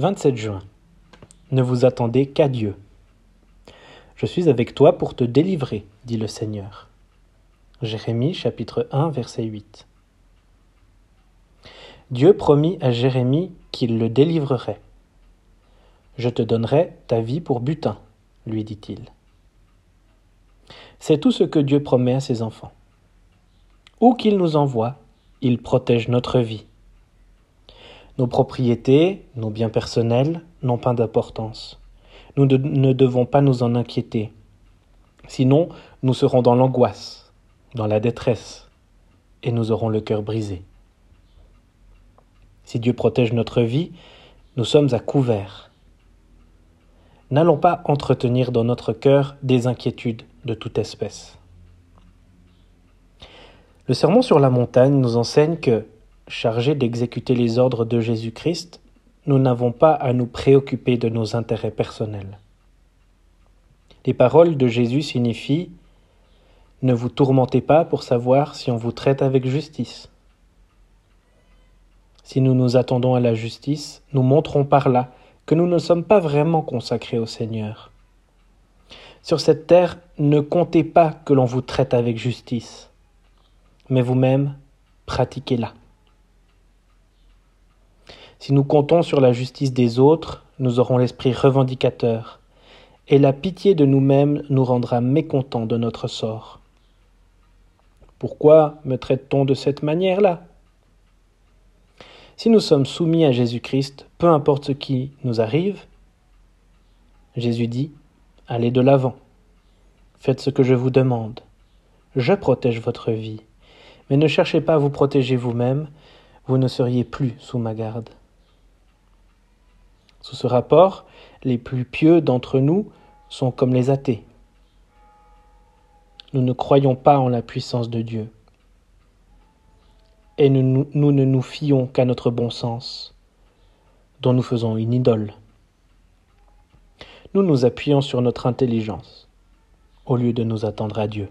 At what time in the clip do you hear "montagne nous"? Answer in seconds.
54.50-55.16